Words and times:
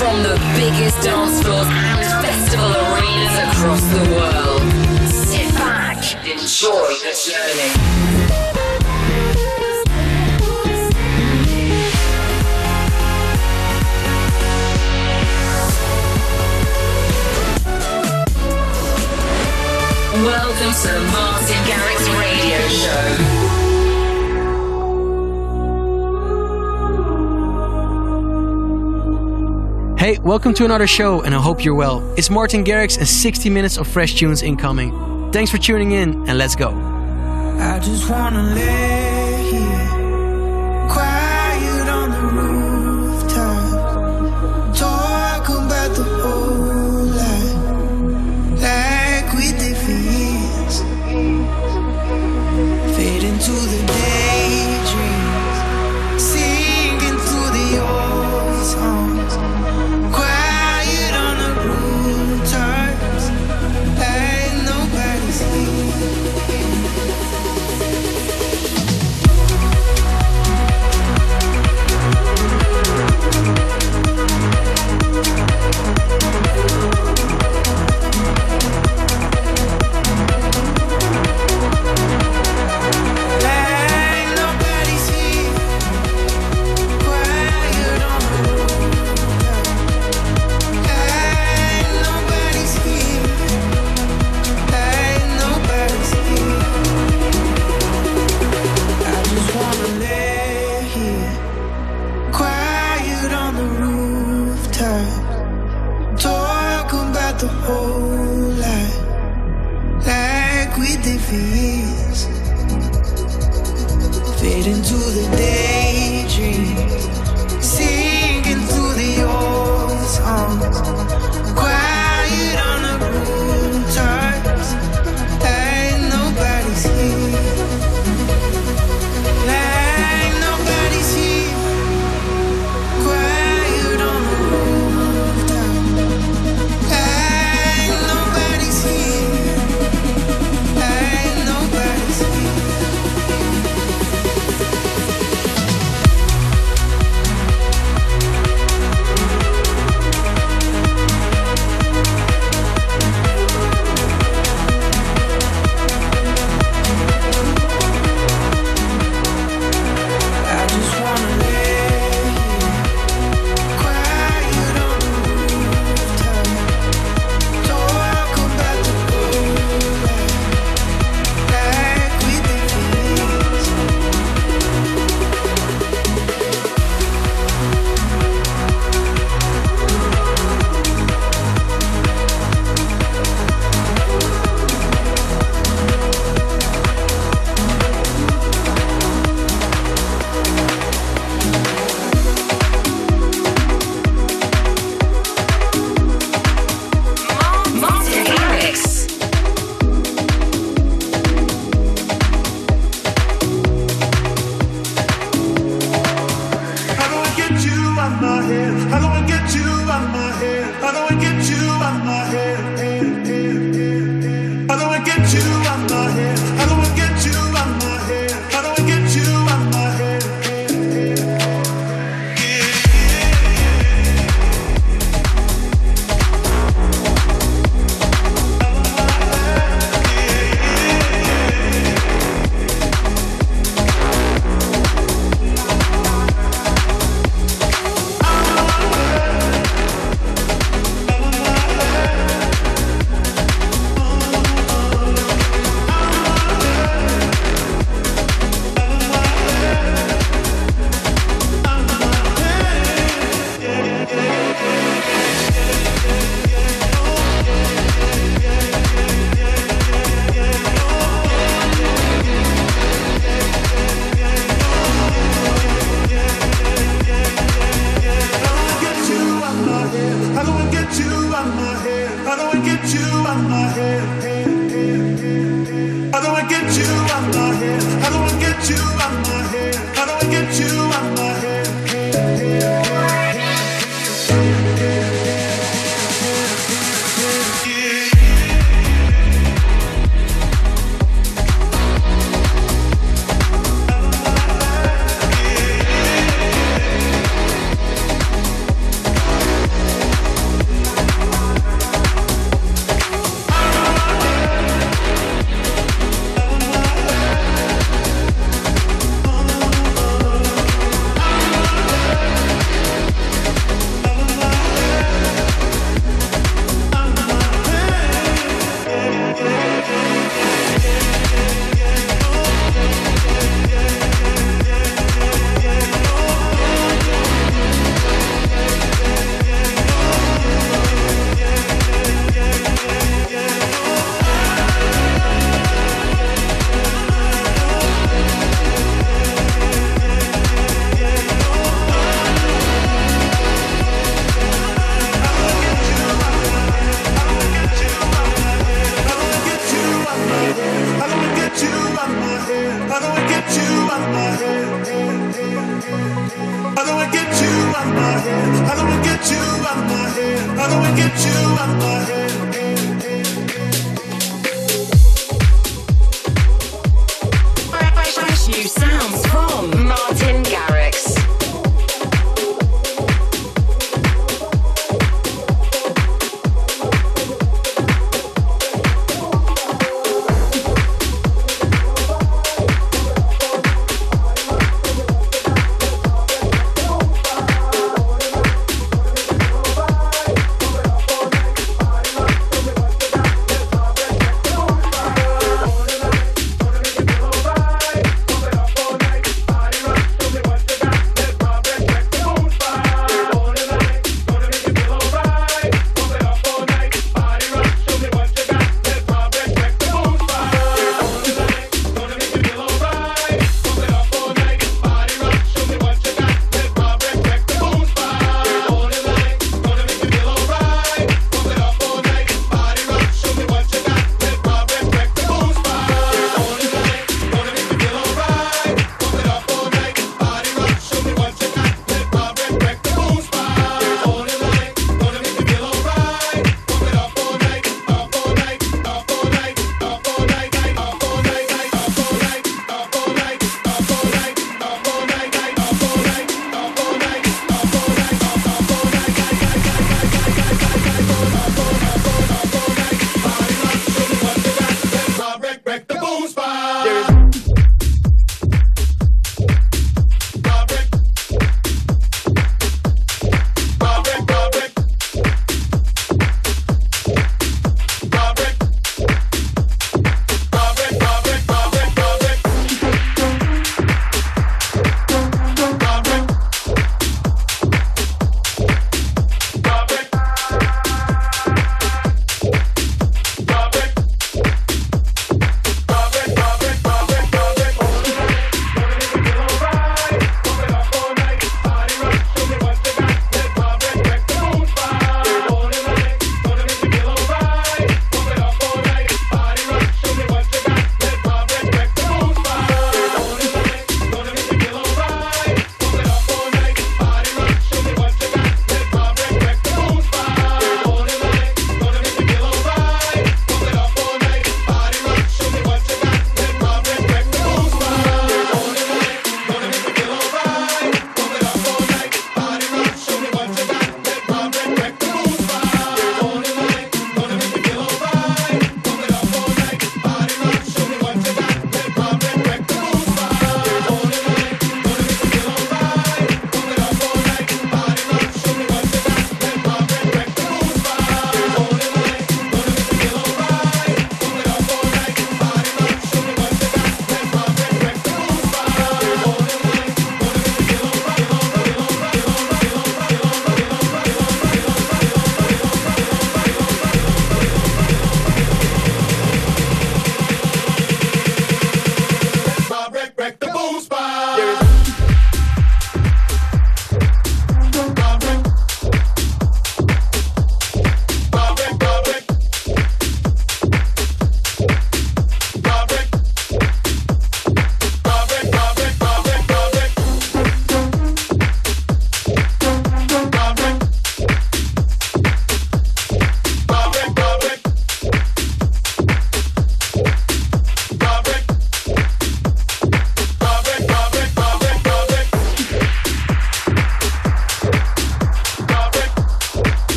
from 0.00 0.22
the 0.22 0.34
biggest 0.56 0.96
dance 1.02 1.42
floors 1.42 1.66
and 1.68 2.24
festival 2.24 2.72
arenas 2.72 3.36
across 3.52 3.82
the 3.92 4.00
world. 4.16 4.62
Sit 5.12 5.52
back, 5.56 6.00
enjoy 6.24 6.88
the 7.04 7.12
journey. 7.28 7.70
Welcome 20.24 20.74
to 20.82 20.92
Martin 21.12 21.62
Garrix 21.68 22.00
Radio 22.18 22.68
Show. 22.68 23.49
Hey, 30.00 30.18
welcome 30.18 30.54
to 30.54 30.64
another 30.64 30.86
show, 30.86 31.20
and 31.20 31.34
I 31.34 31.42
hope 31.42 31.62
you're 31.62 31.74
well. 31.74 32.00
It's 32.16 32.30
Martin 32.30 32.64
Garrix 32.64 32.96
and 32.96 33.06
60 33.06 33.50
minutes 33.50 33.76
of 33.76 33.86
fresh 33.86 34.14
tunes 34.14 34.40
incoming. 34.40 35.30
Thanks 35.30 35.50
for 35.50 35.58
tuning 35.58 35.92
in, 35.92 36.26
and 36.26 36.38
let's 36.38 36.56
go. 36.56 36.70
Years. 111.36 112.26
Fade 114.40 114.66
into 114.66 114.96
the 115.16 115.24
daydreams, 115.36 117.04
singing 117.64 117.89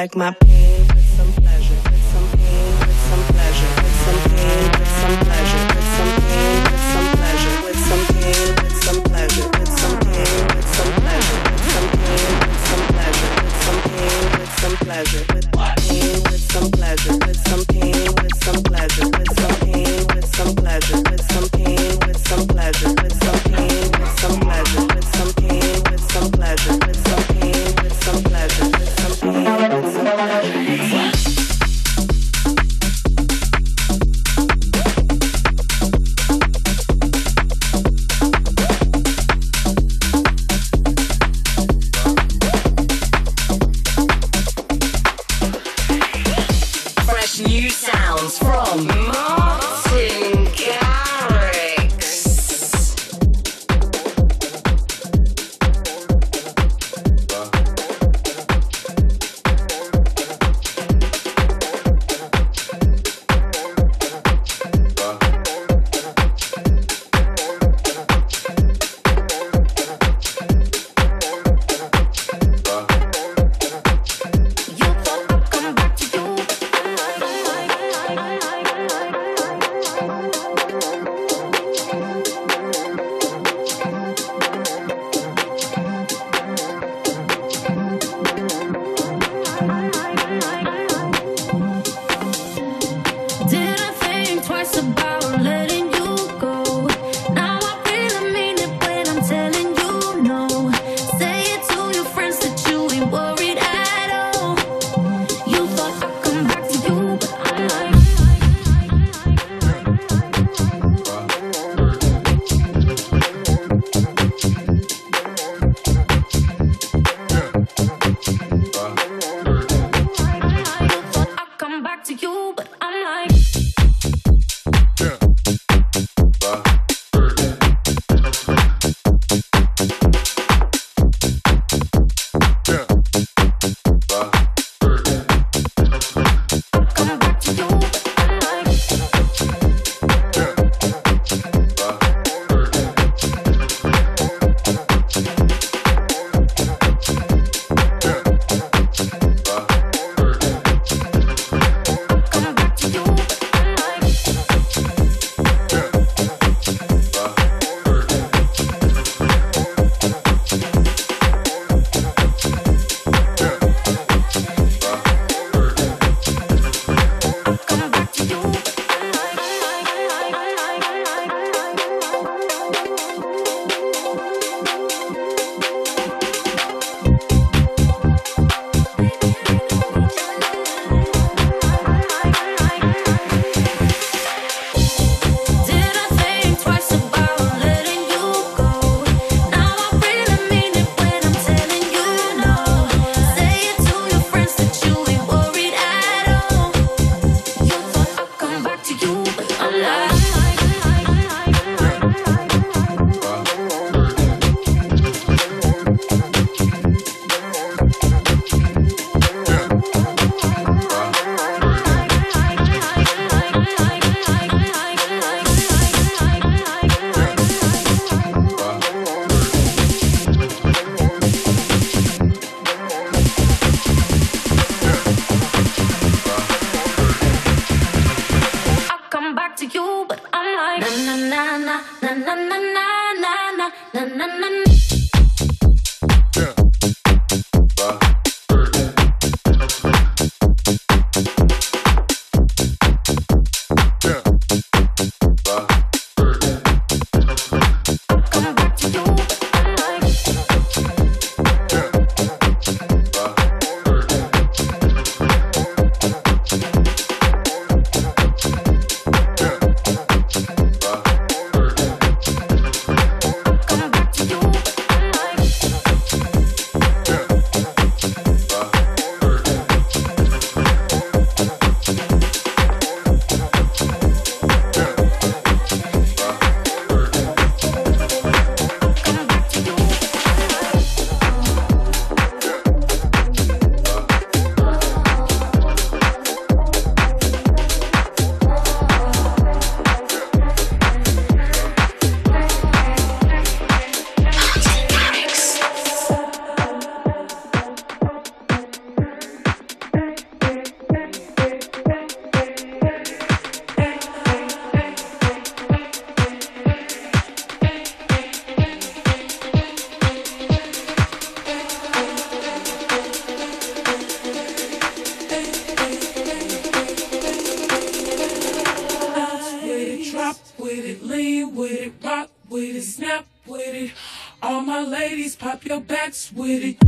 like 0.00 0.16
my 0.16 0.30
pain 0.30 0.69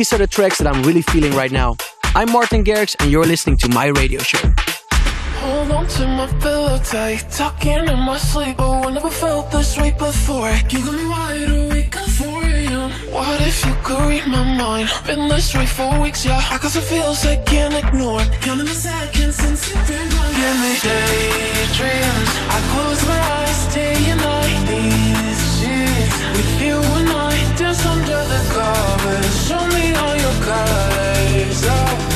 These 0.00 0.14
are 0.14 0.16
the 0.24 0.26
tracks 0.26 0.56
that 0.56 0.66
I'm 0.66 0.82
really 0.82 1.02
feeling 1.02 1.34
right 1.34 1.52
now. 1.52 1.76
I'm 2.14 2.32
Martin 2.32 2.64
Garrix, 2.64 2.96
and 3.00 3.12
you're 3.12 3.26
listening 3.26 3.58
to 3.58 3.68
my 3.68 3.88
radio 4.00 4.20
show. 4.20 4.40
Hold 5.44 5.70
on 5.72 5.86
to 5.88 6.06
my 6.06 6.26
pillow 6.40 6.78
tight, 6.78 7.26
talking 7.30 7.84
in 7.86 7.98
my 8.08 8.16
sleep. 8.16 8.56
Oh, 8.58 8.88
I 8.88 8.92
never 8.92 9.10
felt 9.10 9.50
this 9.50 9.76
way 9.76 9.90
before. 9.90 10.52
You 10.70 10.78
got 10.86 10.94
me 10.94 11.04
wide 11.04 11.50
awake 11.50 11.94
at 11.94 12.08
4 12.08 12.44
a.m. 12.44 12.90
What 13.12 13.42
if 13.42 13.62
you 13.66 13.76
could 13.84 14.00
read 14.08 14.26
my 14.26 14.42
mind? 14.56 14.88
Been 15.06 15.28
this 15.28 15.54
way 15.54 15.66
for 15.66 16.00
weeks, 16.00 16.24
yeah. 16.24 16.40
I 16.50 16.56
got 16.56 16.70
some 16.70 16.82
feels 16.82 17.26
I 17.26 17.36
can't 17.36 17.74
ignore. 17.74 18.24
Counting 18.40 18.68
the 18.72 18.72
seconds 18.72 19.36
since 19.36 19.68
you've 19.68 19.86
been 19.86 20.08
gone. 20.16 20.32
Give 20.32 20.56
me 20.64 20.72
daydreams. 20.80 22.30
I 22.56 22.58
close 22.72 23.02
my 23.06 23.20
eyes 23.36 23.74
day 23.74 23.96
and 24.12 24.20
night. 24.20 24.64
These 24.66 25.49
Show 29.50 29.66
me 29.68 29.92
all 29.94 30.16
your 30.16 30.44
colors. 30.44 31.64
Oh. 31.64 32.09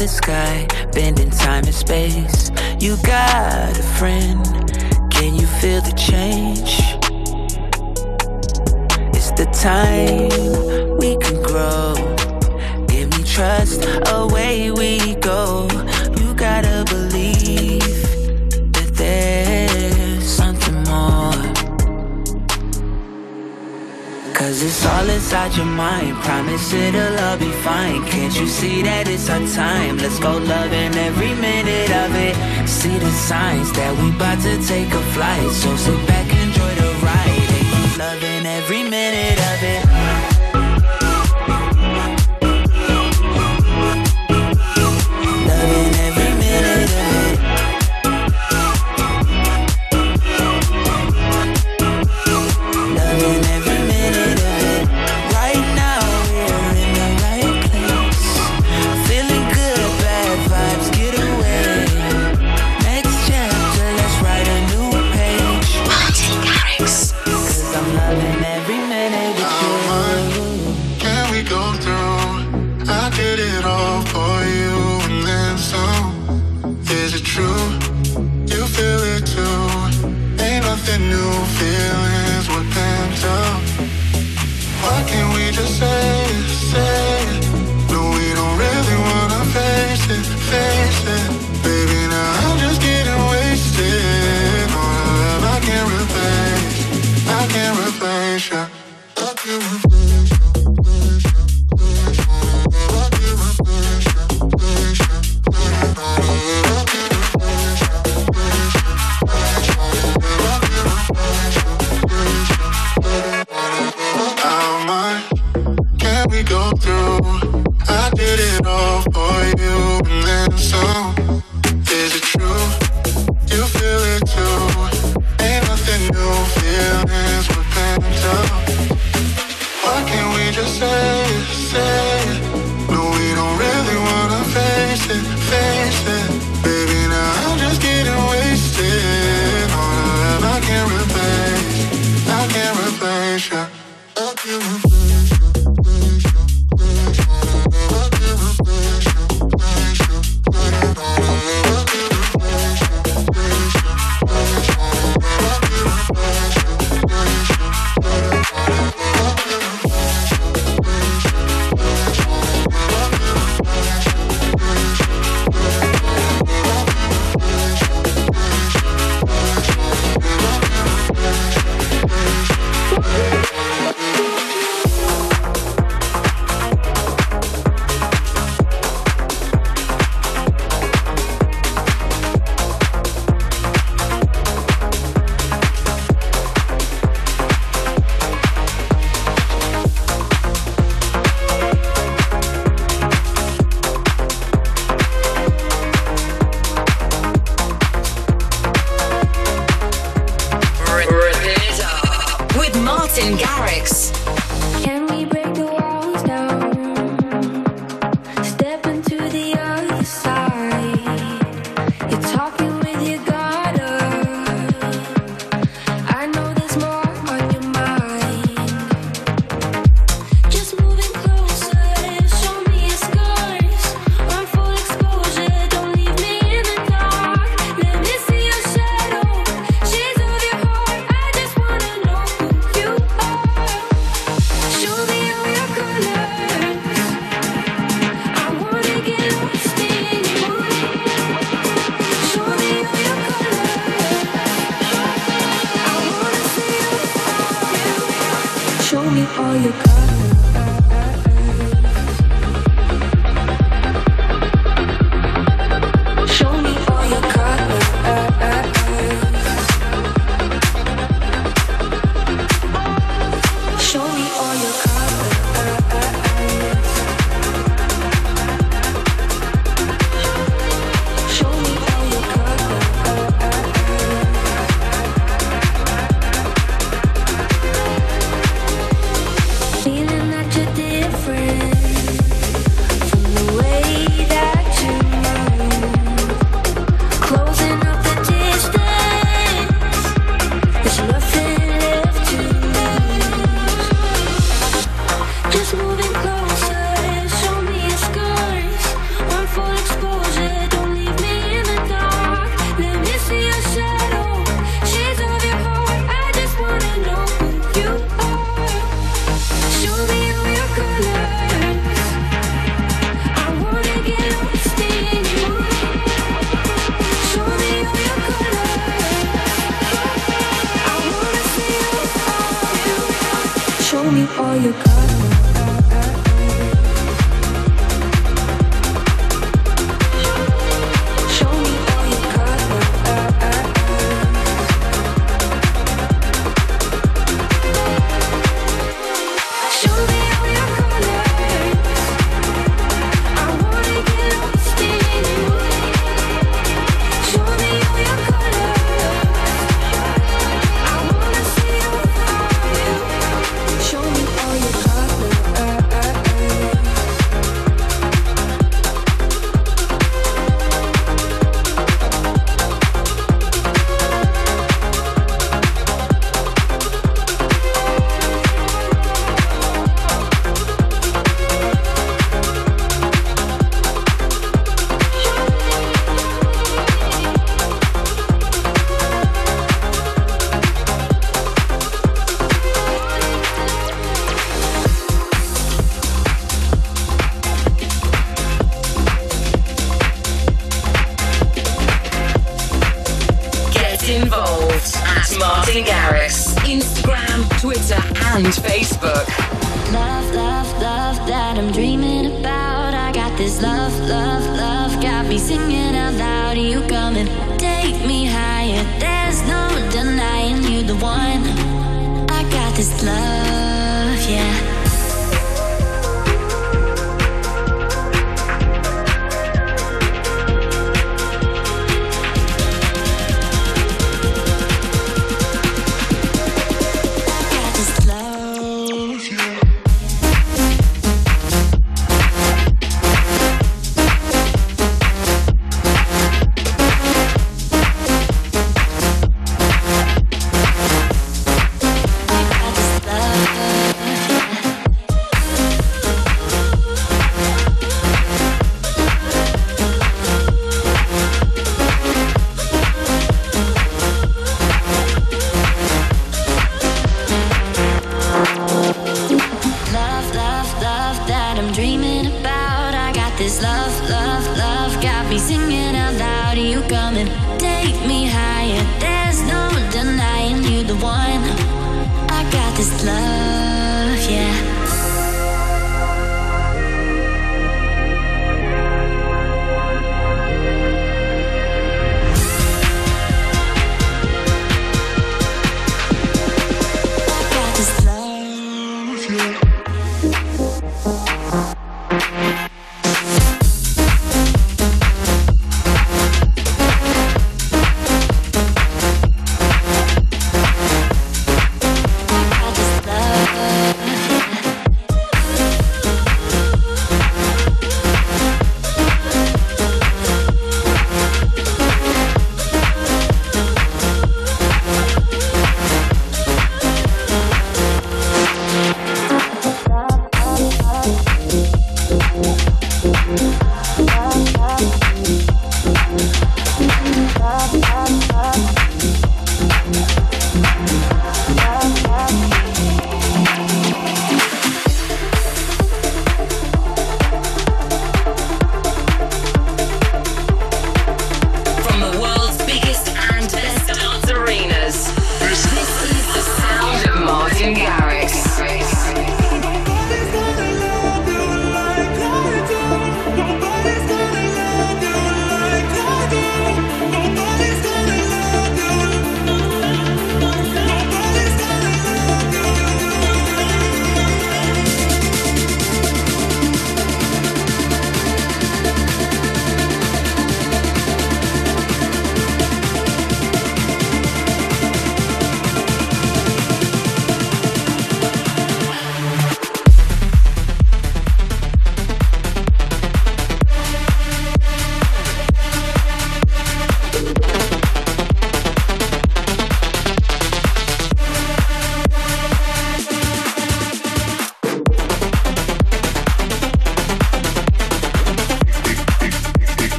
the 0.00 0.08
sky, 0.08 0.66
bending 0.94 1.28
time 1.28 1.62
and 1.64 1.74
space. 1.74 2.50
You 2.80 2.96
got 3.02 3.78
a 3.78 3.82
friend, 3.98 4.42
can 5.12 5.34
you 5.34 5.46
feel 5.60 5.82
the 5.82 5.92
change? 5.92 6.80
It's 9.14 9.30
the 9.32 9.44
time 9.52 10.96
we 10.96 11.18
can 11.18 11.42
grow. 11.42 11.92
Give 12.86 13.10
me 13.10 13.24
trust, 13.24 13.84
away 14.08 14.70
we 14.70 15.16
go. 15.16 15.29
It's 24.80 24.88
all 24.88 25.10
inside 25.10 25.54
your 25.58 25.66
mind. 25.66 26.16
Promise 26.22 26.72
it'll 26.72 27.18
all 27.18 27.36
be 27.36 27.52
fine. 27.60 28.02
Can't 28.06 28.34
you 28.40 28.46
see 28.46 28.80
that 28.80 29.08
it's 29.08 29.28
our 29.28 29.46
time? 29.48 29.98
Let's 29.98 30.18
go 30.18 30.38
loving 30.38 30.96
every 30.96 31.34
minute 31.34 31.90
of 31.90 32.16
it. 32.16 32.34
See 32.66 32.96
the 32.96 33.10
signs 33.10 33.70
that 33.72 33.92
we 33.98 34.08
about 34.08 34.40
to 34.40 34.56
take 34.66 34.88
a 34.88 35.02
flight. 35.12 35.50
So 35.50 35.76
sit 35.76 36.00
back, 36.06 36.32
enjoy 36.32 36.74
the 36.80 36.96
ride. 37.04 37.50
And 37.58 37.66
keep 37.76 37.98
loving 37.98 38.46
every 38.46 38.82
minute 38.84 39.38
of 39.52 39.62
it. 39.62 40.29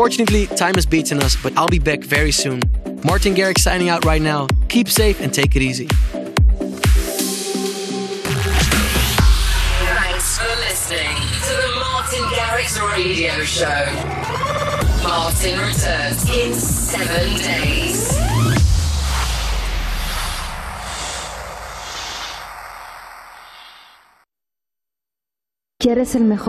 Unfortunately, 0.00 0.46
time 0.56 0.76
has 0.76 0.86
beaten 0.86 1.22
us, 1.22 1.36
but 1.36 1.54
I'll 1.58 1.68
be 1.68 1.78
back 1.78 2.00
very 2.02 2.32
soon. 2.32 2.62
Martin 3.04 3.34
Garrix 3.34 3.58
signing 3.58 3.90
out 3.90 4.06
right 4.06 4.22
now. 4.22 4.46
Keep 4.70 4.88
safe 4.88 5.20
and 5.20 5.30
take 5.30 5.56
it 5.56 5.60
easy. 5.60 5.88
Thanks 9.84 10.38
for 10.38 10.48
listening 10.64 11.16
to 11.44 11.52
the 11.52 11.74
Martin 11.78 12.24
Garrix 12.32 12.80
Radio 12.96 13.44
Show. 13.44 13.84
Martin 15.06 15.58
returns 15.60 16.24
in 16.30 16.54
seven 16.54 17.36
days. 17.36 18.16
¿Quieres 25.78 26.14
el 26.14 26.24
mejor? 26.24 26.38